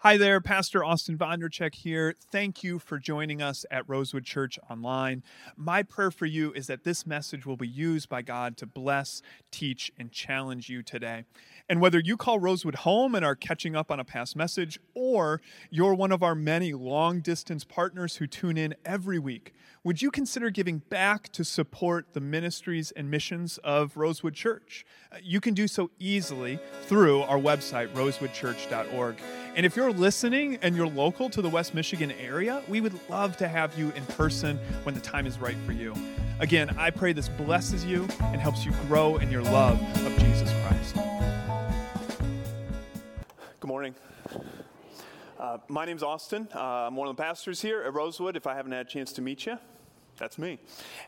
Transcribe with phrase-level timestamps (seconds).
[0.00, 2.14] Hi there, Pastor Austin Vondercheck here.
[2.30, 5.22] Thank you for joining us at Rosewood Church Online.
[5.56, 9.22] My prayer for you is that this message will be used by God to bless,
[9.50, 11.24] teach, and challenge you today.
[11.68, 15.40] And whether you call Rosewood home and are catching up on a past message, or
[15.68, 19.52] you're one of our many long distance partners who tune in every week,
[19.82, 24.84] would you consider giving back to support the ministries and missions of Rosewood Church?
[25.12, 29.16] Uh, you can do so easily through our website, rosewoodchurch.org.
[29.54, 33.36] And if you're listening and you're local to the West Michigan area, we would love
[33.38, 35.94] to have you in person when the time is right for you.
[36.40, 40.52] Again, I pray this blesses you and helps you grow in your love of Jesus
[40.62, 41.05] Christ.
[45.38, 46.48] Uh, my name's Austin.
[46.54, 48.36] Uh, I'm one of the pastors here at Rosewood.
[48.36, 49.58] If I haven't had a chance to meet you,
[50.18, 50.58] that's me.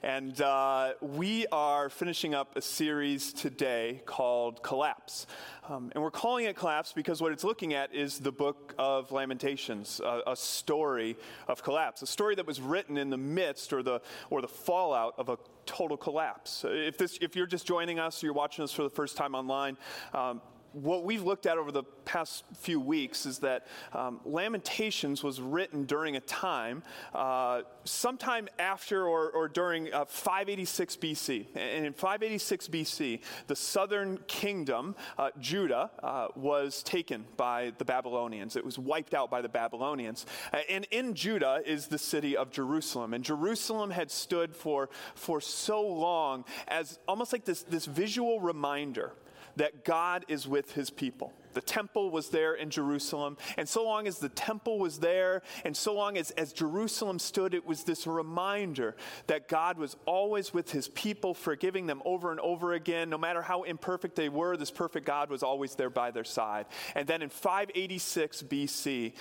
[0.02, 5.27] And uh, we are finishing up a series today called Collapse.
[5.68, 9.10] Um, and we're calling it Collapse because what it's looking at is the book of
[9.12, 13.82] Lamentations, a, a, story of collapse, a story that was written in the midst or
[13.82, 16.65] the, or the fallout of a total collapse.
[16.68, 19.35] If, this, if you're just joining us or you're watching us for the first time
[19.35, 19.79] online,
[20.13, 20.42] um,
[20.73, 25.85] what we've looked at over the past few weeks is that um, Lamentations was written
[25.85, 26.83] during a time,
[27.15, 31.47] uh, sometime after or, or during uh, 586 BC.
[31.55, 38.57] And in 586 BC, the southern kingdom, uh, Judah, uh, was taken by the Babylonians.
[38.57, 40.27] It was wiped out by the Babylonians.
[40.69, 43.15] And in Judah is the city of Jerusalem.
[43.15, 49.13] And Jerusalem had stood for, for so long as almost like this, this visual reminder
[49.57, 51.32] that God is with his people.
[51.54, 55.77] The temple was there in Jerusalem, and so long as the temple was there, and
[55.77, 58.95] so long as, as Jerusalem stood, it was this reminder
[59.26, 63.10] that God was always with his people, forgiving them over and over again.
[63.10, 66.66] No matter how imperfect they were, this perfect God was always there by their side.
[66.94, 69.12] And then in 586 BC,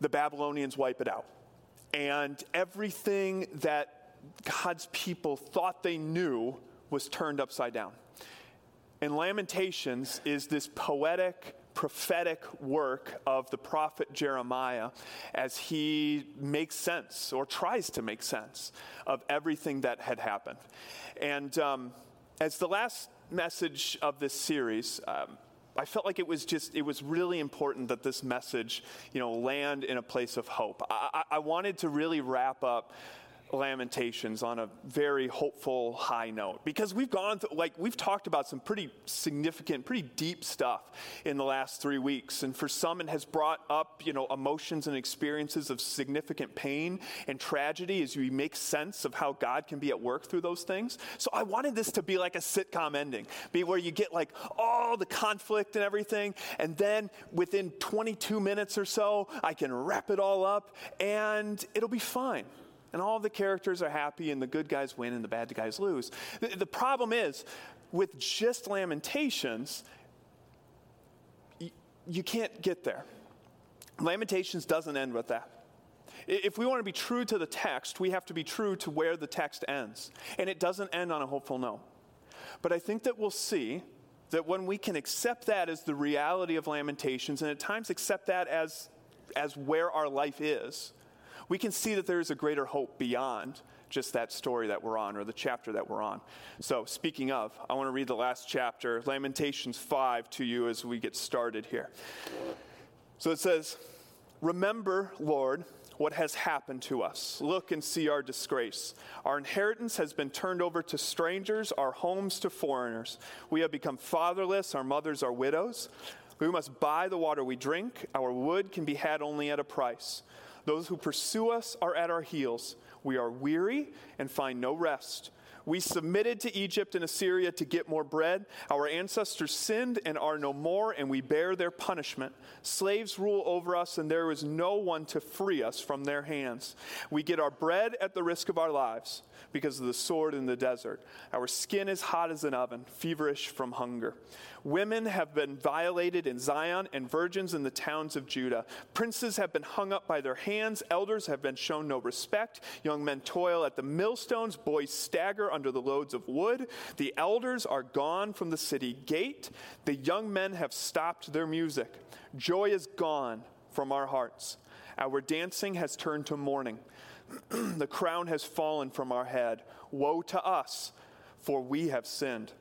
[0.00, 1.24] the Babylonians wipe it out.
[1.92, 4.14] And everything that
[4.62, 6.56] God's people thought they knew
[6.90, 7.92] was turned upside down.
[9.02, 14.90] And Lamentations is this poetic, prophetic work of the prophet Jeremiah
[15.34, 18.72] as he makes sense or tries to make sense
[19.06, 20.58] of everything that had happened.
[21.20, 21.92] And um,
[22.42, 25.38] as the last message of this series, um,
[25.76, 29.32] I felt like it was just, it was really important that this message, you know,
[29.32, 30.82] land in a place of hope.
[30.90, 32.92] I, I wanted to really wrap up
[33.52, 38.48] Lamentations on a very hopeful high note because we've gone through, like, we've talked about
[38.48, 40.82] some pretty significant, pretty deep stuff
[41.24, 42.42] in the last three weeks.
[42.42, 47.00] And for some, it has brought up, you know, emotions and experiences of significant pain
[47.26, 50.62] and tragedy as we make sense of how God can be at work through those
[50.62, 50.98] things.
[51.18, 54.30] So I wanted this to be like a sitcom ending, be where you get like
[54.58, 56.34] all the conflict and everything.
[56.58, 61.88] And then within 22 minutes or so, I can wrap it all up and it'll
[61.88, 62.44] be fine
[62.92, 65.78] and all the characters are happy and the good guys win and the bad guys
[65.78, 66.10] lose.
[66.40, 67.44] The, the problem is,
[67.92, 69.84] with just Lamentations,
[71.60, 71.70] y-
[72.06, 73.04] you can't get there.
[74.00, 75.48] Lamentations doesn't end with that.
[76.26, 78.90] If we want to be true to the text, we have to be true to
[78.90, 80.10] where the text ends.
[80.38, 81.80] And it doesn't end on a hopeful note.
[82.62, 83.82] But I think that we'll see
[84.30, 88.26] that when we can accept that as the reality of Lamentations, and at times accept
[88.26, 88.88] that as,
[89.34, 90.92] as where our life is,
[91.50, 94.96] we can see that there is a greater hope beyond just that story that we're
[94.96, 96.20] on or the chapter that we're on.
[96.60, 100.84] So, speaking of, I want to read the last chapter, Lamentations 5, to you as
[100.84, 101.90] we get started here.
[103.18, 103.76] So it says,
[104.40, 105.64] Remember, Lord,
[105.98, 107.40] what has happened to us.
[107.42, 108.94] Look and see our disgrace.
[109.24, 113.18] Our inheritance has been turned over to strangers, our homes to foreigners.
[113.50, 115.90] We have become fatherless, our mothers are widows.
[116.38, 118.06] We must buy the water we drink.
[118.14, 120.22] Our wood can be had only at a price.
[120.64, 122.76] Those who pursue us are at our heels.
[123.02, 125.30] We are weary and find no rest.
[125.66, 128.46] We submitted to Egypt and Assyria to get more bread.
[128.70, 132.34] Our ancestors sinned and are no more, and we bear their punishment.
[132.62, 136.76] Slaves rule over us, and there is no one to free us from their hands.
[137.10, 139.22] We get our bread at the risk of our lives
[139.52, 141.02] because of the sword in the desert.
[141.32, 144.14] Our skin is hot as an oven, feverish from hunger.
[144.64, 148.64] Women have been violated in Zion, and virgins in the towns of Judah.
[148.94, 152.60] Princes have been hung up by their hands, elders have been shown no respect.
[152.84, 156.68] Young men toil at the millstones, boys stagger under the loads of wood.
[156.96, 159.50] The elders are gone from the city gate,
[159.84, 161.92] the young men have stopped their music.
[162.36, 164.56] Joy is gone from our hearts.
[164.98, 166.78] Our dancing has turned to mourning.
[167.48, 169.62] the crown has fallen from our head.
[169.90, 170.92] Woe to us,
[171.40, 172.52] for we have sinned.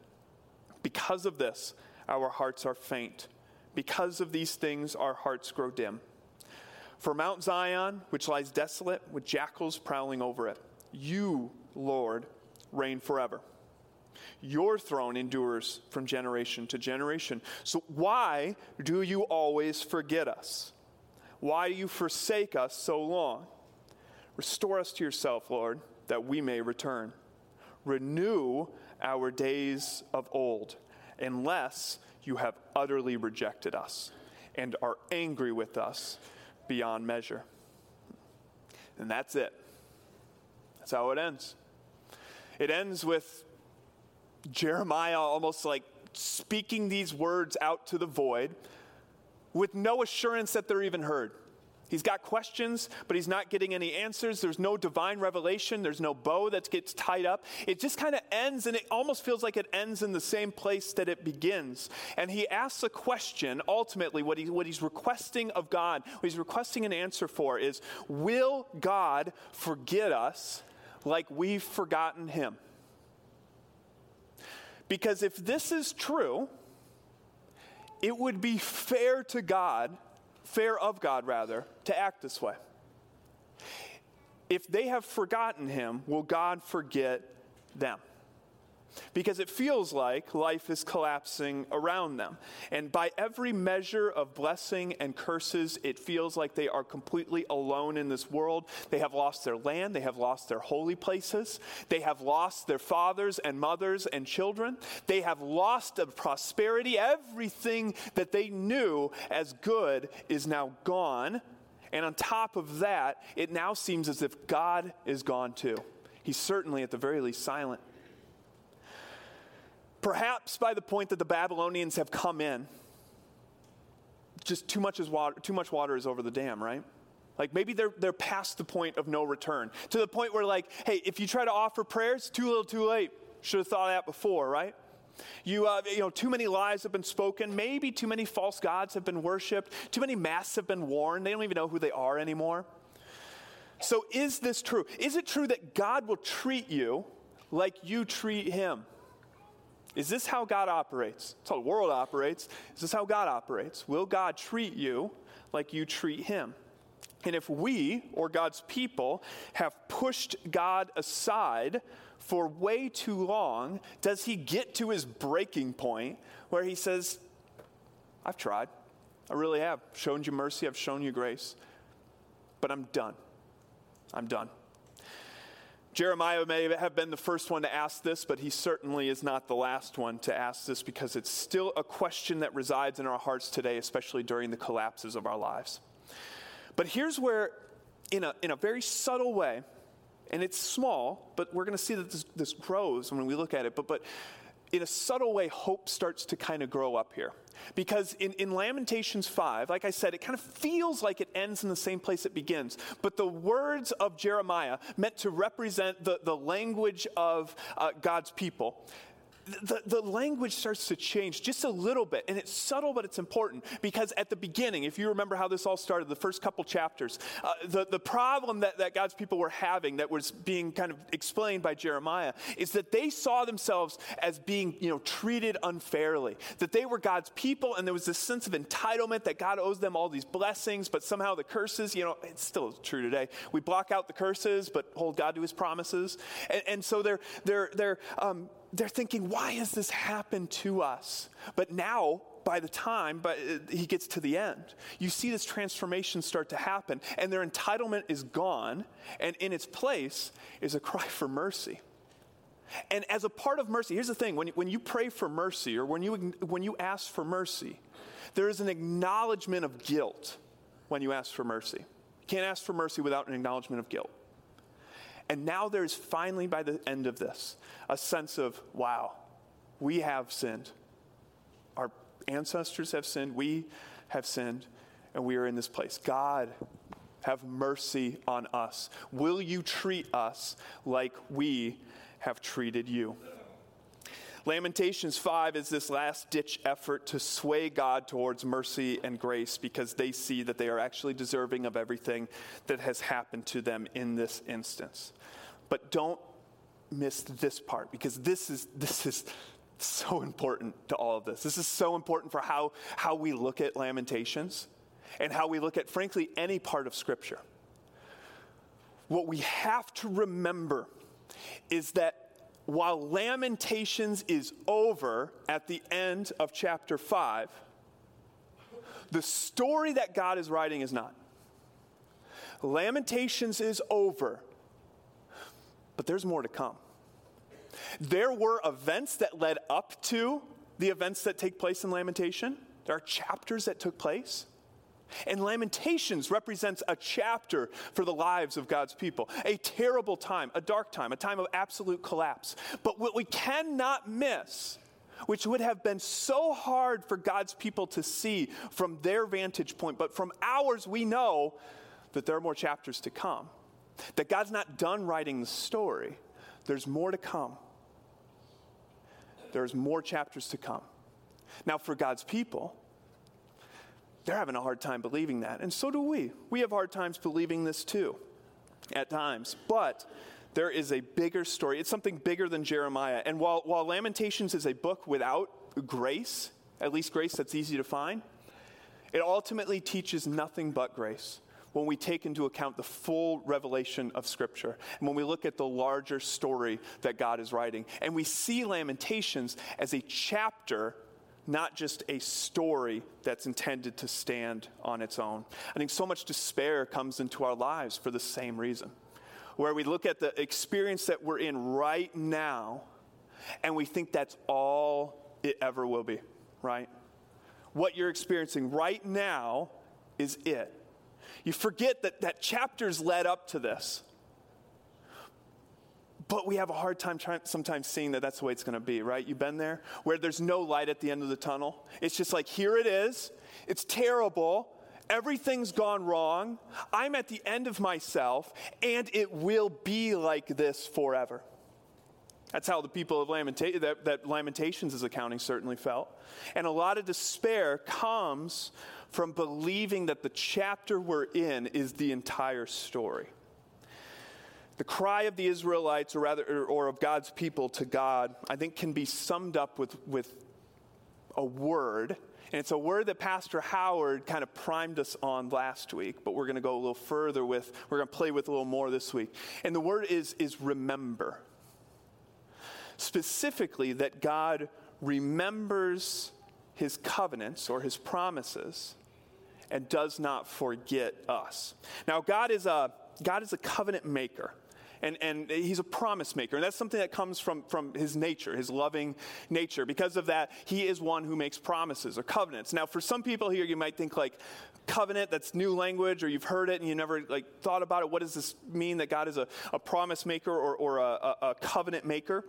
[0.81, 1.73] Because of this,
[2.09, 3.27] our hearts are faint.
[3.75, 6.01] Because of these things, our hearts grow dim.
[6.97, 10.59] For Mount Zion, which lies desolate, with jackals prowling over it,
[10.91, 12.25] you, Lord,
[12.73, 13.39] reign forever.
[14.41, 17.41] Your throne endures from generation to generation.
[17.63, 20.73] So why do you always forget us?
[21.39, 23.45] Why do you forsake us so long?
[24.35, 27.13] Restore us to yourself, Lord, that we may return.
[27.85, 28.67] Renew
[29.01, 30.75] our days of old,
[31.19, 34.11] unless you have utterly rejected us
[34.55, 36.17] and are angry with us
[36.67, 37.43] beyond measure.
[38.97, 39.53] And that's it.
[40.79, 41.55] That's how it ends.
[42.59, 43.43] It ends with
[44.51, 45.83] Jeremiah almost like
[46.13, 48.55] speaking these words out to the void
[49.53, 51.31] with no assurance that they're even heard.
[51.89, 54.41] He's got questions, but he's not getting any answers.
[54.41, 55.81] There's no divine revelation.
[55.81, 57.43] There's no bow that gets tied up.
[57.67, 60.51] It just kind of ends, and it almost feels like it ends in the same
[60.51, 61.89] place that it begins.
[62.15, 66.37] And he asks a question, ultimately, what, he, what he's requesting of God, what he's
[66.37, 70.63] requesting an answer for is Will God forget us
[71.05, 72.57] like we've forgotten him?
[74.87, 76.49] Because if this is true,
[78.01, 79.97] it would be fair to God
[80.49, 82.55] fair of God, rather, to act this way.
[84.49, 87.21] If they have forgotten him, will God forget
[87.75, 87.99] them?
[89.13, 92.37] Because it feels like life is collapsing around them.
[92.71, 97.97] And by every measure of blessing and curses, it feels like they are completely alone
[97.97, 98.65] in this world.
[98.89, 101.59] They have lost their land, they have lost their holy places,
[101.89, 104.77] they have lost their fathers and mothers and children,
[105.07, 106.97] they have lost the prosperity.
[106.97, 111.41] Everything that they knew as good is now gone.
[111.91, 115.77] And on top of that, it now seems as if God is gone too.
[116.23, 117.81] He's certainly, at the very least, silent.
[120.01, 122.67] Perhaps by the point that the Babylonians have come in,
[124.43, 126.83] just too much, is water, too much water is over the dam, right?
[127.37, 129.71] Like maybe they're, they're past the point of no return.
[129.91, 132.87] To the point where, like, hey, if you try to offer prayers, too little, too
[132.87, 133.11] late.
[133.41, 134.75] Should have thought of that before, right?
[135.43, 137.55] You, uh, you know, too many lies have been spoken.
[137.55, 139.71] Maybe too many false gods have been worshiped.
[139.91, 141.23] Too many masks have been worn.
[141.23, 142.65] They don't even know who they are anymore.
[143.81, 144.85] So, is this true?
[144.97, 147.05] Is it true that God will treat you
[147.51, 148.85] like you treat Him?
[149.99, 151.33] Is this how God operates?
[151.33, 152.47] That's how the world operates.
[152.73, 153.85] Is this how God operates?
[153.85, 155.11] Will God treat you
[155.51, 156.55] like you treat Him?
[157.25, 161.81] And if we, or God's people, have pushed God aside
[162.17, 166.17] for way too long, does He get to His breaking point
[166.49, 167.19] where He says,
[168.25, 168.69] I've tried.
[169.29, 169.81] I really have.
[169.91, 171.57] Shown you mercy, I've shown you grace.
[172.61, 173.15] But I'm done.
[174.13, 174.47] I'm done.
[175.93, 179.47] Jeremiah may have been the first one to ask this, but he certainly is not
[179.47, 183.17] the last one to ask this because it's still a question that resides in our
[183.17, 185.79] hearts today, especially during the collapses of our lives.
[186.75, 187.51] But here's where,
[188.11, 189.63] in a, in a very subtle way,
[190.31, 193.53] and it's small, but we're going to see that this, this grows when we look
[193.53, 193.75] at it.
[193.75, 194.03] But, but
[194.71, 197.31] in a subtle way, hope starts to kind of grow up here.
[197.75, 201.63] Because in, in Lamentations 5, like I said, it kind of feels like it ends
[201.63, 202.77] in the same place it begins.
[203.01, 208.85] But the words of Jeremiah, meant to represent the, the language of uh, God's people,
[209.61, 212.25] the, the language starts to change just a little bit.
[212.27, 215.65] And it's subtle, but it's important because at the beginning, if you remember how this
[215.65, 219.49] all started, the first couple chapters, uh, the, the problem that, that God's people were
[219.49, 224.39] having that was being kind of explained by Jeremiah is that they saw themselves as
[224.39, 226.37] being, you know, treated unfairly.
[226.59, 229.79] That they were God's people and there was this sense of entitlement that God owes
[229.79, 233.29] them all these blessings, but somehow the curses, you know, it's still true today.
[233.51, 236.17] We block out the curses, but hold God to his promises.
[236.49, 241.29] And, and so they're, they're, they're, um, they're thinking, why has this happened to us?
[241.55, 244.63] But now, by the time but uh, he gets to the end,
[244.97, 248.85] you see this transformation start to happen, and their entitlement is gone,
[249.19, 251.81] and in its place is a cry for mercy.
[252.91, 255.77] And as a part of mercy, here's the thing when, when you pray for mercy
[255.77, 257.79] or when you, when you ask for mercy,
[258.35, 260.37] there is an acknowledgement of guilt
[260.87, 261.79] when you ask for mercy.
[261.79, 264.11] You can't ask for mercy without an acknowledgement of guilt.
[265.29, 267.55] And now there's finally, by the end of this,
[267.87, 269.11] a sense of, wow,
[269.79, 270.71] we have sinned.
[271.77, 271.91] Our
[272.27, 273.35] ancestors have sinned.
[273.35, 273.65] We
[274.09, 274.65] have sinned.
[275.13, 275.99] And we are in this place.
[276.03, 276.49] God,
[277.21, 278.89] have mercy on us.
[279.11, 280.55] Will you treat us
[280.85, 281.77] like we
[282.19, 283.15] have treated you?
[284.45, 289.93] Lamentations 5 is this last ditch effort to sway God towards mercy and grace because
[289.93, 292.27] they see that they are actually deserving of everything
[292.67, 295.13] that has happened to them in this instance.
[295.69, 296.19] But don't
[296.91, 299.23] miss this part because this is, this is,
[299.81, 301.43] so important to all of this.
[301.43, 304.67] This is so important for how, how we look at Lamentations
[305.19, 307.39] and how we look at, frankly, any part of Scripture.
[309.07, 310.87] What we have to remember
[311.69, 312.29] is that
[312.65, 317.49] while Lamentations is over at the end of chapter 5,
[319.11, 321.15] the story that God is writing is not.
[322.61, 324.41] Lamentations is over,
[325.99, 326.77] but there's more to come.
[327.99, 330.41] There were events that led up to
[330.77, 332.55] the events that take place in Lamentation.
[332.85, 334.45] There are chapters that took place.
[335.27, 339.27] And Lamentations represents a chapter for the lives of God's people.
[339.43, 342.55] A terrible time, a dark time, a time of absolute collapse.
[342.81, 344.77] But what we cannot miss,
[345.25, 349.97] which would have been so hard for God's people to see from their vantage point,
[349.97, 351.55] but from ours, we know
[352.13, 353.49] that there are more chapters to come.
[354.15, 356.17] That God's not done writing the story,
[356.65, 357.53] there's more to come.
[359.51, 360.81] There's more chapters to come.
[361.65, 362.75] Now, for God's people,
[364.25, 365.61] they're having a hard time believing that.
[365.61, 366.31] And so do we.
[366.49, 368.15] We have hard times believing this too,
[368.93, 369.55] at times.
[369.67, 370.05] But
[370.53, 371.79] there is a bigger story.
[371.79, 373.23] It's something bigger than Jeremiah.
[373.25, 375.49] And while, while Lamentations is a book without
[375.87, 378.21] grace, at least grace that's easy to find,
[379.13, 381.39] it ultimately teaches nothing but grace
[381.73, 385.57] when we take into account the full revelation of Scripture and when we look at
[385.57, 387.85] the larger story that God is writing.
[388.01, 390.95] And we see Lamentations as a chapter,
[391.47, 395.45] not just a story that's intended to stand on its own.
[395.75, 398.91] I think so much despair comes into our lives for the same reason,
[399.55, 402.81] where we look at the experience that we're in right now
[403.63, 406.19] and we think that's all it ever will be,
[406.61, 406.89] right?
[407.73, 409.69] What you're experiencing right now
[410.17, 410.73] is it.
[411.43, 414.03] You forget that, that chapters led up to this.
[416.27, 418.75] But we have a hard time trying, sometimes seeing that that's the way it's going
[418.75, 419.25] to be, right?
[419.25, 421.87] You've been there where there's no light at the end of the tunnel.
[422.01, 423.31] It's just like, here it is.
[423.67, 424.67] It's terrible.
[425.09, 426.59] Everything's gone wrong.
[426.93, 428.53] I'm at the end of myself,
[428.83, 431.41] and it will be like this forever.
[432.51, 436.09] That's how the people of Lamenta- that, that Lamentations is accounting certainly felt.
[436.55, 438.71] And a lot of despair comes
[439.11, 443.27] from believing that the chapter we're in is the entire story.
[444.77, 448.75] The cry of the Israelites, or rather, or of God's people to God, I think
[448.75, 450.33] can be summed up with, with
[451.35, 452.15] a word.
[452.51, 456.33] And it's a word that Pastor Howard kind of primed us on last week, but
[456.33, 458.65] we're going to go a little further with, we're going to play with a little
[458.65, 459.33] more this week.
[459.63, 461.41] And the word is, is remember.
[462.97, 464.69] Specifically, that God
[465.01, 466.31] remembers
[466.79, 468.95] his covenants or his promises
[469.69, 471.75] and does not forget us.
[472.07, 474.53] Now, God is a, God is a covenant maker.
[475.01, 476.57] And, and he's a promise maker.
[476.57, 479.15] And that's something that comes from, from his nature, his loving
[479.49, 479.85] nature.
[479.85, 482.73] Because of that, he is one who makes promises or covenants.
[482.73, 484.33] Now, for some people here, you might think like
[484.87, 488.09] covenant, that's new language, or you've heard it and you never like thought about it.
[488.09, 491.35] What does this mean that God is a, a promise maker or, or a, a,
[491.41, 492.43] a covenant maker?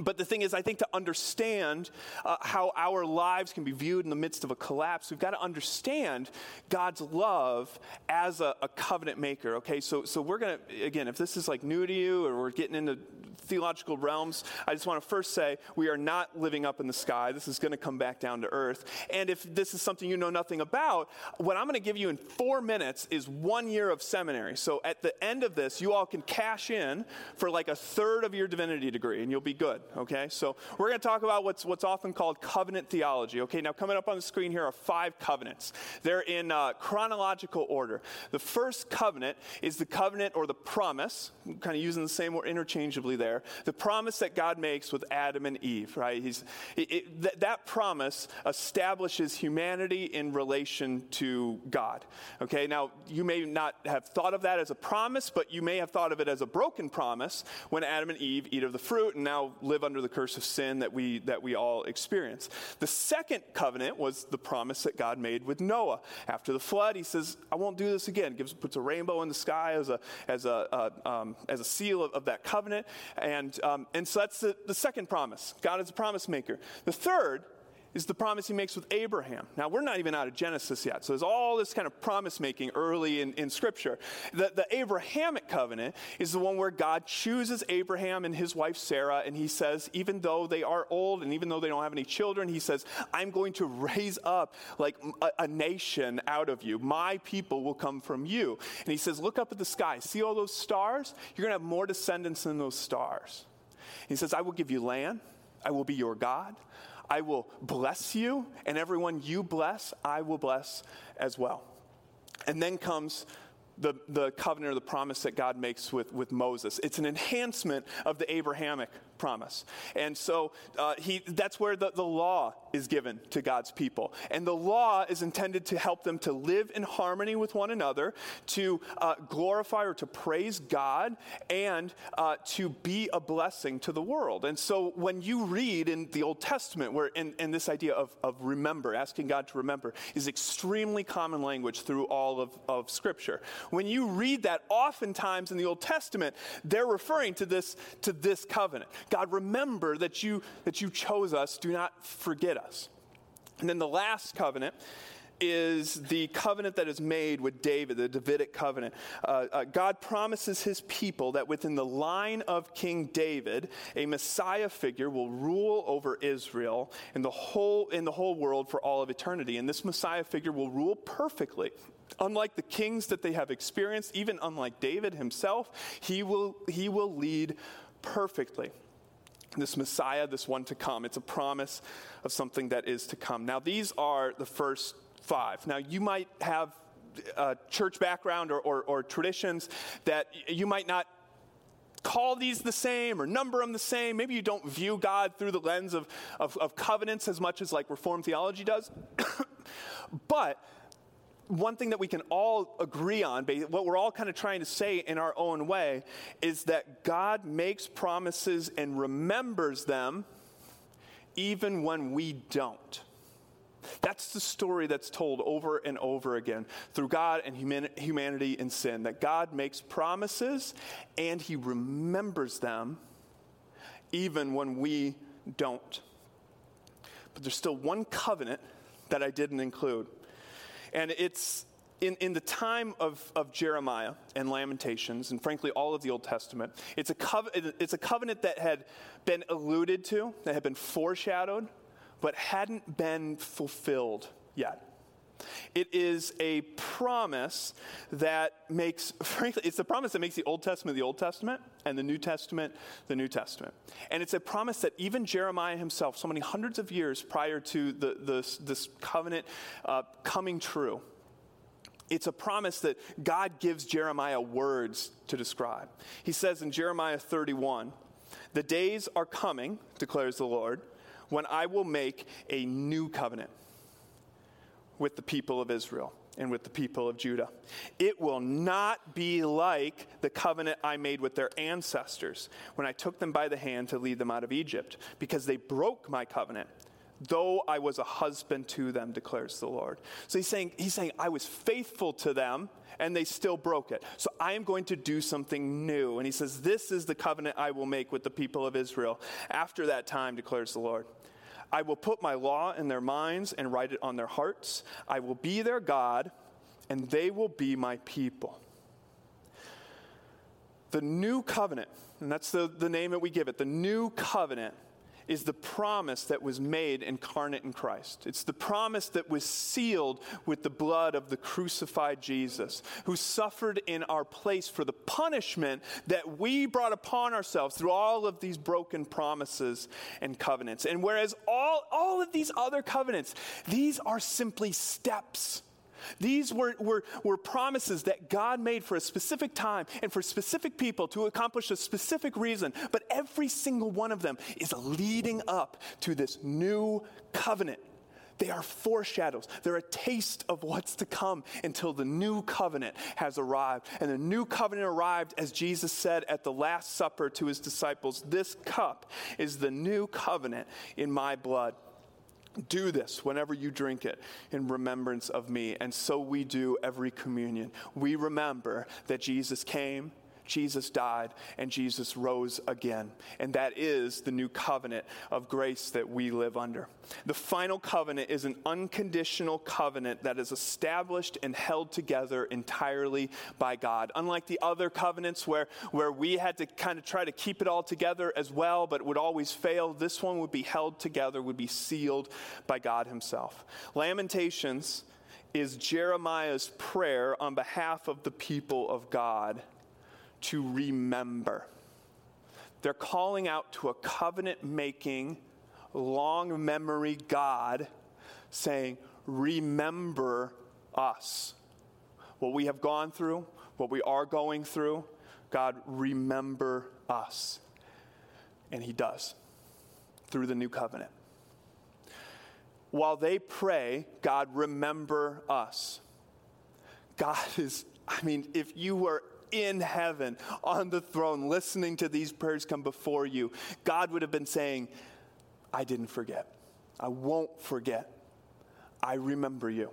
[0.00, 1.90] But the thing is, I think to understand
[2.24, 5.32] uh, how our lives can be viewed in the midst of a collapse, we've got
[5.32, 6.30] to understand
[6.70, 7.78] God's love
[8.08, 9.56] as a, a covenant maker.
[9.56, 12.50] Okay, so so we're gonna again, if this is like new to you, or we're
[12.50, 12.98] getting into
[13.40, 16.92] theological realms, I just want to first say we are not living up in the
[16.92, 17.32] sky.
[17.32, 18.84] This is going to come back down to earth.
[19.12, 22.08] And if this is something you know nothing about, what I'm going to give you
[22.08, 24.56] in four minutes is one year of seminary.
[24.56, 27.04] So at the end of this, you all can cash in
[27.36, 29.82] for like a third of your divinity degree, and you'll be good.
[29.96, 33.40] Okay, so we're going to talk about what's what's often called covenant theology.
[33.42, 35.72] Okay, now coming up on the screen here are five covenants.
[36.02, 38.00] They're in uh, chronological order.
[38.30, 42.34] The first covenant is the covenant or the promise, I'm kind of using the same
[42.34, 46.22] word interchangeably there the promise that God makes with Adam and Eve, right?
[46.22, 46.44] He's,
[46.76, 52.04] it, it, th- that promise establishes humanity in relation to God.
[52.40, 55.78] Okay, now you may not have thought of that as a promise, but you may
[55.78, 58.78] have thought of it as a broken promise when Adam and Eve eat of the
[58.78, 62.50] fruit and now live under the curse of sin that we, that we all experience.
[62.80, 66.00] The second covenant was the promise that God made with Noah.
[66.28, 68.34] After the flood, he says, I won't do this again.
[68.34, 71.64] Gives, puts a rainbow in the sky as a, as a, uh, um, as a
[71.64, 72.86] seal of, of that covenant.
[73.16, 75.54] And, um, and so that's the, the second promise.
[75.62, 76.58] God is a promise maker.
[76.84, 77.44] The third
[77.94, 79.46] is the promise he makes with Abraham.
[79.56, 82.38] Now, we're not even out of Genesis yet, so there's all this kind of promise
[82.38, 83.98] making early in, in Scripture.
[84.32, 89.22] The, the Abrahamic covenant is the one where God chooses Abraham and his wife Sarah,
[89.26, 92.04] and he says, even though they are old and even though they don't have any
[92.04, 96.78] children, he says, I'm going to raise up like a, a nation out of you.
[96.78, 98.58] My people will come from you.
[98.80, 99.98] And he says, Look up at the sky.
[99.98, 101.14] See all those stars?
[101.34, 103.44] You're going to have more descendants than those stars.
[104.08, 105.20] He says, I will give you land.
[105.64, 106.56] I will be your God.
[107.10, 110.84] I will bless you, and everyone you bless, I will bless
[111.16, 111.64] as well.
[112.46, 113.26] And then comes
[113.76, 116.78] the, the covenant or the promise that God makes with, with Moses.
[116.82, 118.90] It's an enhancement of the Abrahamic
[119.20, 119.66] promise.
[119.94, 124.14] And so uh, he, that's where the, the law is given to God's people.
[124.30, 128.14] And the law is intended to help them to live in harmony with one another,
[128.46, 131.16] to uh, glorify or to praise God,
[131.50, 134.44] and uh, to be a blessing to the world.
[134.44, 138.16] And so when you read in the Old Testament, where in, in this idea of,
[138.24, 143.42] of remember, asking God to remember, is extremely common language through all of, of Scripture.
[143.68, 146.34] When you read that, oftentimes in the Old Testament,
[146.64, 148.90] they're referring to this, to this covenant.
[149.10, 151.58] God, remember that you, that you chose us.
[151.58, 152.88] Do not forget us.
[153.60, 154.74] And then the last covenant
[155.40, 158.94] is the covenant that is made with David, the Davidic covenant.
[159.24, 164.68] Uh, uh, God promises his people that within the line of King David, a Messiah
[164.68, 169.10] figure will rule over Israel in the whole, in the whole world for all of
[169.10, 169.56] eternity.
[169.56, 171.70] And this Messiah figure will rule perfectly.
[172.18, 177.16] Unlike the kings that they have experienced, even unlike David himself, he will, he will
[177.16, 177.56] lead
[178.02, 178.72] perfectly
[179.56, 181.04] this Messiah, this one to come.
[181.04, 181.82] It's a promise
[182.24, 183.46] of something that is to come.
[183.46, 185.66] Now, these are the first five.
[185.66, 186.74] Now, you might have
[187.36, 189.68] a church background or, or, or traditions
[190.04, 191.06] that you might not
[192.02, 194.16] call these the same or number them the same.
[194.16, 196.06] Maybe you don't view God through the lens of,
[196.38, 198.90] of, of covenants as much as like Reformed theology does.
[200.28, 200.62] but
[201.50, 204.66] one thing that we can all agree on, what we're all kind of trying to
[204.66, 206.04] say in our own way,
[206.40, 210.24] is that God makes promises and remembers them
[211.36, 213.02] even when we don't.
[214.02, 219.04] That's the story that's told over and over again through God and humanity and sin.
[219.04, 220.74] That God makes promises
[221.16, 222.98] and he remembers them
[224.12, 225.14] even when we
[225.56, 226.00] don't.
[227.32, 228.60] But there's still one covenant
[229.08, 230.06] that I didn't include.
[230.92, 231.66] And it's
[232.00, 236.24] in, in the time of, of Jeremiah and Lamentations, and frankly, all of the Old
[236.24, 238.86] Testament, it's a, cov- it's a covenant that had
[239.24, 241.68] been alluded to, that had been foreshadowed,
[242.20, 244.89] but hadn't been fulfilled yet.
[245.74, 247.74] It is a promise
[248.12, 251.98] that makes, frankly, it's a promise that makes the Old Testament the Old Testament and
[251.98, 252.74] the New Testament
[253.08, 253.74] the New Testament.
[254.10, 257.92] And it's a promise that even Jeremiah himself, so many hundreds of years prior to
[257.92, 259.46] the, the this covenant
[259.84, 261.00] uh, coming true,
[262.10, 265.88] it's a promise that God gives Jeremiah words to describe.
[266.24, 267.92] He says in Jeremiah 31,
[268.52, 270.82] The days are coming, declares the Lord,
[271.28, 273.50] when I will make a new covenant
[275.00, 277.48] with the people of Israel and with the people of Judah.
[277.98, 283.18] It will not be like the covenant I made with their ancestors when I took
[283.18, 286.68] them by the hand to lead them out of Egypt, because they broke my covenant.
[287.28, 289.98] Though I was a husband to them, declares the Lord.
[290.28, 294.02] So he's saying, he's saying, I was faithful to them and they still broke it.
[294.16, 296.18] So I am going to do something new.
[296.18, 299.20] And he says, This is the covenant I will make with the people of Israel
[299.50, 301.06] after that time, declares the Lord.
[301.72, 304.82] I will put my law in their minds and write it on their hearts.
[305.06, 306.30] I will be their God,
[306.88, 308.60] and they will be my people.
[310.90, 311.88] The new covenant,
[312.20, 314.74] and that's the, the name that we give it, the new covenant
[315.30, 318.26] is the promise that was made incarnate in Christ.
[318.26, 323.80] It's the promise that was sealed with the blood of the crucified Jesus, who suffered
[323.86, 328.58] in our place for the punishment that we brought upon ourselves through all of these
[328.58, 329.86] broken promises
[330.20, 330.84] and covenants.
[330.84, 333.32] And whereas all, all of these other covenants,
[333.68, 335.62] these are simply steps
[336.18, 340.76] these were, were, were promises that God made for a specific time and for specific
[340.76, 345.82] people to accomplish a specific reason, but every single one of them is leading up
[346.00, 347.80] to this new covenant.
[348.40, 349.46] They are foreshadows.
[349.62, 353.86] They're a taste of what's to come until the new covenant has arrived.
[354.00, 358.24] And the new covenant arrived, as Jesus said at the Last Supper to his disciples
[358.26, 361.74] This cup is the new covenant in my blood.
[362.68, 365.76] Do this whenever you drink it in remembrance of me.
[365.80, 367.70] And so we do every communion.
[367.94, 370.12] We remember that Jesus came,
[370.50, 373.12] Jesus died, and Jesus rose again.
[373.38, 376.88] And that is the new covenant of grace that we live under.
[377.24, 383.76] The final covenant is an unconditional covenant that is established and held together entirely by
[383.76, 384.10] God.
[384.16, 387.68] Unlike the other covenants where, where we had to kind of try to keep it
[387.68, 391.56] all together as well, but would always fail, this one would be held together, would
[391.56, 392.28] be sealed
[392.66, 393.64] by God Himself.
[393.94, 395.04] Lamentations
[395.54, 399.62] is Jeremiah's prayer on behalf of the people of God
[400.42, 401.66] to remember.
[402.82, 405.38] They're calling out to a covenant making
[405.92, 407.88] long memory God
[408.50, 410.52] saying, Remember
[410.94, 411.54] us.
[412.38, 415.04] What we have gone through, what we are going through,
[415.50, 417.60] God, remember us.
[418.72, 419.34] And He does
[420.28, 421.10] through the new covenant.
[422.90, 426.00] While they pray, God, remember us.
[427.16, 432.32] God is, I mean, if you were in heaven on the throne listening to these
[432.32, 433.52] prayers come before you,
[433.84, 434.88] God would have been saying,
[435.72, 436.46] I didn't forget.
[436.98, 438.10] I won't forget.
[439.02, 439.90] I remember you.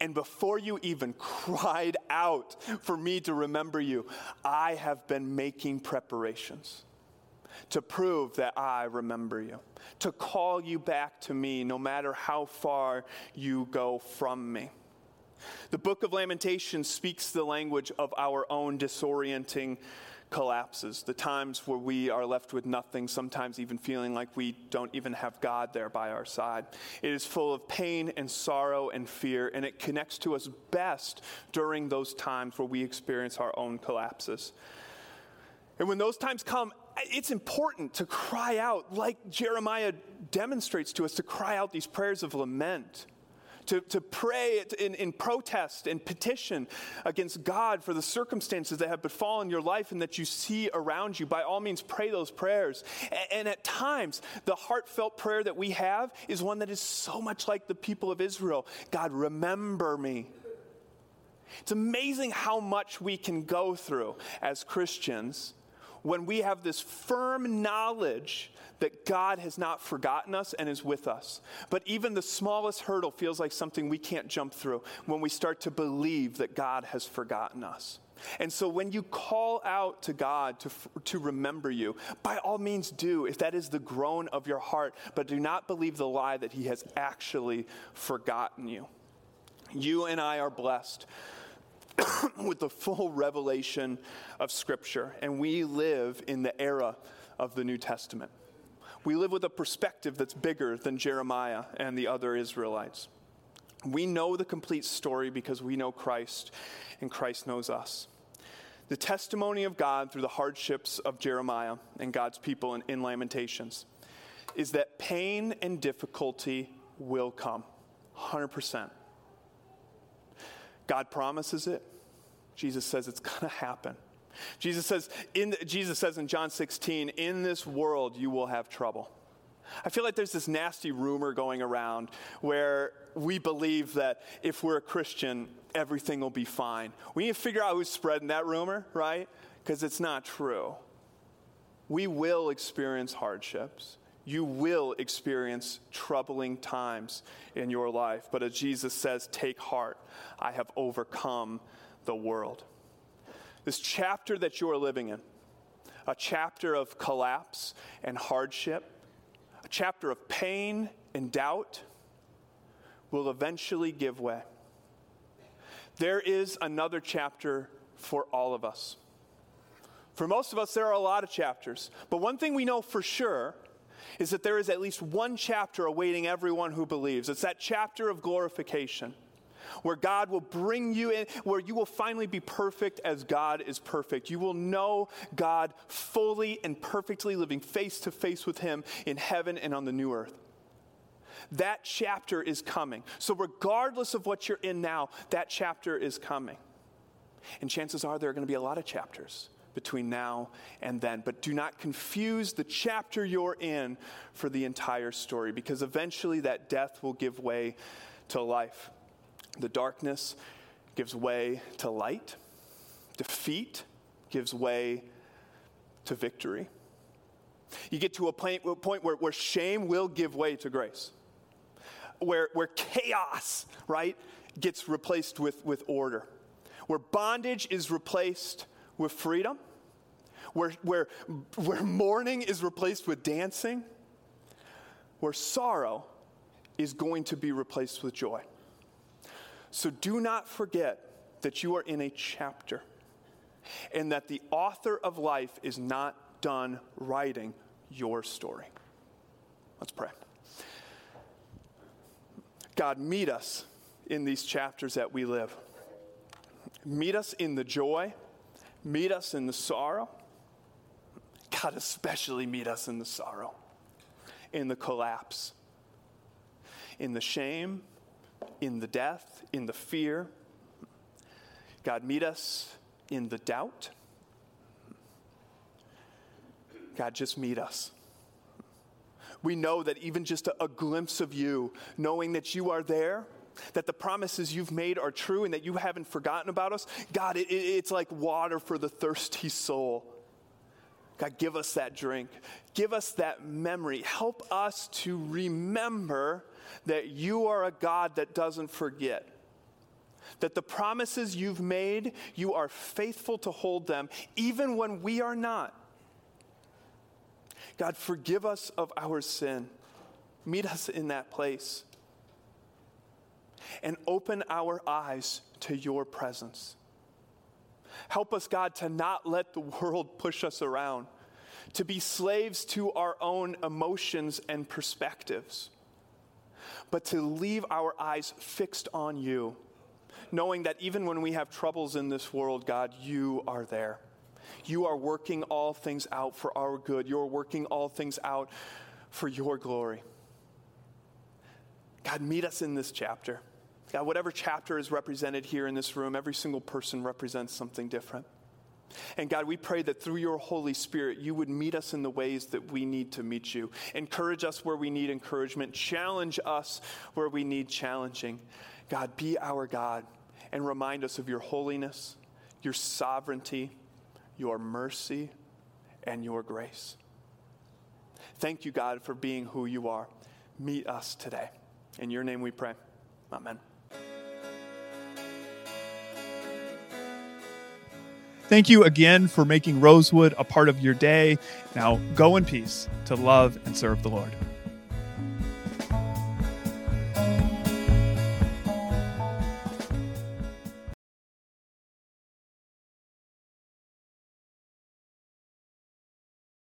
[0.00, 4.06] And before you even cried out for me to remember you,
[4.44, 6.84] I have been making preparations
[7.70, 9.60] to prove that I remember you,
[10.00, 14.70] to call you back to me no matter how far you go from me.
[15.70, 19.78] The book of Lamentations speaks the language of our own disorienting
[20.30, 24.94] collapses, the times where we are left with nothing, sometimes even feeling like we don't
[24.94, 26.66] even have God there by our side.
[27.02, 31.22] It is full of pain and sorrow and fear, and it connects to us best
[31.52, 34.52] during those times where we experience our own collapses.
[35.78, 39.92] And when those times come, it's important to cry out, like Jeremiah
[40.30, 43.06] demonstrates to us, to cry out these prayers of lament
[43.70, 46.66] to, to pray in, in protest and petition
[47.04, 51.20] against God for the circumstances that have befallen your life and that you see around
[51.20, 51.24] you.
[51.24, 52.82] By all means, pray those prayers.
[53.12, 57.20] And, and at times, the heartfelt prayer that we have is one that is so
[57.20, 60.26] much like the people of Israel God, remember me.
[61.60, 65.54] It's amazing how much we can go through as Christians
[66.02, 71.06] when we have this firm knowledge that God has not forgotten us and is with
[71.06, 71.40] us.
[71.68, 75.60] But even the smallest hurdle feels like something we can't jump through when we start
[75.62, 78.00] to believe that God has forgotten us.
[78.38, 80.70] And so when you call out to God to,
[81.06, 84.94] to remember you, by all means do, if that is the groan of your heart,
[85.14, 88.86] but do not believe the lie that He has actually forgotten you.
[89.72, 91.06] You and I are blessed
[92.44, 93.98] with the full revelation
[94.38, 96.96] of Scripture, and we live in the era
[97.38, 98.30] of the New Testament.
[99.04, 103.08] We live with a perspective that's bigger than Jeremiah and the other Israelites.
[103.84, 106.50] We know the complete story because we know Christ,
[107.00, 108.08] and Christ knows us.
[108.88, 113.86] The testimony of God through the hardships of Jeremiah and God's people in, in Lamentations
[114.54, 117.64] is that pain and difficulty will come,
[118.18, 118.90] 100%.
[120.90, 121.84] God promises it.
[122.56, 123.94] Jesus says it's going to happen.
[124.58, 129.08] Jesus says, in, Jesus says in John 16, in this world you will have trouble.
[129.84, 132.08] I feel like there's this nasty rumor going around
[132.40, 136.92] where we believe that if we're a Christian, everything will be fine.
[137.14, 139.28] We need to figure out who's spreading that rumor, right?
[139.62, 140.74] Because it's not true.
[141.88, 143.96] We will experience hardships.
[144.30, 147.24] You will experience troubling times
[147.56, 148.28] in your life.
[148.30, 149.98] But as Jesus says, take heart.
[150.38, 151.60] I have overcome
[152.04, 152.62] the world.
[153.64, 155.18] This chapter that you are living in,
[156.06, 158.88] a chapter of collapse and hardship,
[159.64, 161.82] a chapter of pain and doubt,
[163.10, 164.42] will eventually give way.
[165.96, 168.94] There is another chapter for all of us.
[170.14, 171.90] For most of us, there are a lot of chapters.
[172.10, 173.56] But one thing we know for sure
[174.18, 177.28] is that there is at least one chapter awaiting everyone who believes.
[177.28, 179.14] It's that chapter of glorification
[179.82, 183.78] where God will bring you in, where you will finally be perfect as God is
[183.78, 184.30] perfect.
[184.30, 189.58] You will know God fully and perfectly, living face to face with Him in heaven
[189.58, 190.34] and on the new earth.
[191.52, 193.02] That chapter is coming.
[193.18, 196.56] So, regardless of what you're in now, that chapter is coming.
[197.60, 200.50] And chances are there are going to be a lot of chapters between now
[200.82, 201.22] and then.
[201.24, 203.96] But do not confuse the chapter you're in
[204.34, 207.76] for the entire story, because eventually that death will give way
[208.28, 208.90] to life.
[209.58, 210.36] The darkness
[210.94, 212.36] gives way to light,
[213.16, 213.84] defeat
[214.30, 215.02] gives way
[216.04, 216.68] to victory.
[217.90, 221.10] You get to a point, a point where, where shame will give way to grace,
[222.18, 224.16] where, where chaos, right,
[224.58, 226.26] gets replaced with, with order,
[226.86, 228.66] where bondage is replaced
[229.00, 229.58] with freedom,
[230.52, 231.08] where, where,
[231.56, 233.82] where mourning is replaced with dancing,
[235.18, 236.04] where sorrow
[236.78, 238.42] is going to be replaced with joy.
[239.70, 240.98] So do not forget
[241.42, 242.82] that you are in a chapter
[243.92, 247.54] and that the author of life is not done writing
[247.90, 248.66] your story.
[249.80, 250.08] Let's pray.
[252.76, 253.64] God, meet us
[254.06, 255.54] in these chapters that we live.
[256.84, 258.14] Meet us in the joy,
[258.84, 260.08] meet us in the sorrow.
[261.62, 263.54] God, especially meet us in the sorrow.
[264.52, 265.52] in the collapse,
[266.98, 267.82] in the shame,
[268.60, 270.26] in the death, in the fear.
[271.84, 272.74] God, meet us
[273.10, 273.90] in the doubt.
[276.96, 277.92] God, just meet us.
[279.42, 283.24] We know that even just a, a, glimpse of you, knowing that you are there,
[283.72, 287.36] that the promises you've made are true, and that you haven't forgotten about us, God,
[287.36, 290.04] it, it, it's like water for the thirsty soul.
[291.18, 292.30] God, give us that drink.
[292.72, 294.02] Give us that memory.
[294.02, 296.44] Help us to remember
[296.86, 299.28] that you are a God that doesn't forget.
[300.40, 305.36] That the promises you've made, you are faithful to hold them, even when we are
[305.36, 305.74] not.
[307.76, 309.68] God, forgive us of our sin.
[310.46, 311.84] Meet us in that place.
[313.82, 316.76] And open our eyes to your presence.
[318.08, 321.06] Help us, God, to not let the world push us around,
[321.74, 325.70] to be slaves to our own emotions and perspectives,
[326.90, 329.56] but to leave our eyes fixed on you,
[330.32, 333.98] knowing that even when we have troubles in this world, God, you are there.
[334.64, 337.08] You are working all things out for our good.
[337.08, 338.50] You're working all things out
[339.10, 340.02] for your glory.
[342.04, 343.40] God, meet us in this chapter.
[343.92, 348.26] God, whatever chapter is represented here in this room, every single person represents something different.
[349.16, 352.10] And God, we pray that through your Holy Spirit, you would meet us in the
[352.10, 353.70] ways that we need to meet you.
[353.94, 355.72] Encourage us where we need encouragement.
[355.72, 356.80] Challenge us
[357.14, 358.40] where we need challenging.
[358.88, 360.04] God, be our God
[360.52, 362.16] and remind us of your holiness,
[362.62, 363.70] your sovereignty,
[364.36, 365.30] your mercy,
[366.04, 366.96] and your grace.
[368.38, 370.08] Thank you, God, for being who you are.
[370.58, 371.50] Meet us today.
[371.98, 372.72] In your name we pray.
[373.32, 373.69] Amen.
[378.50, 381.38] Thank you again for making Rosewood a part of your day.
[381.76, 384.32] Now go in peace to love and serve the Lord.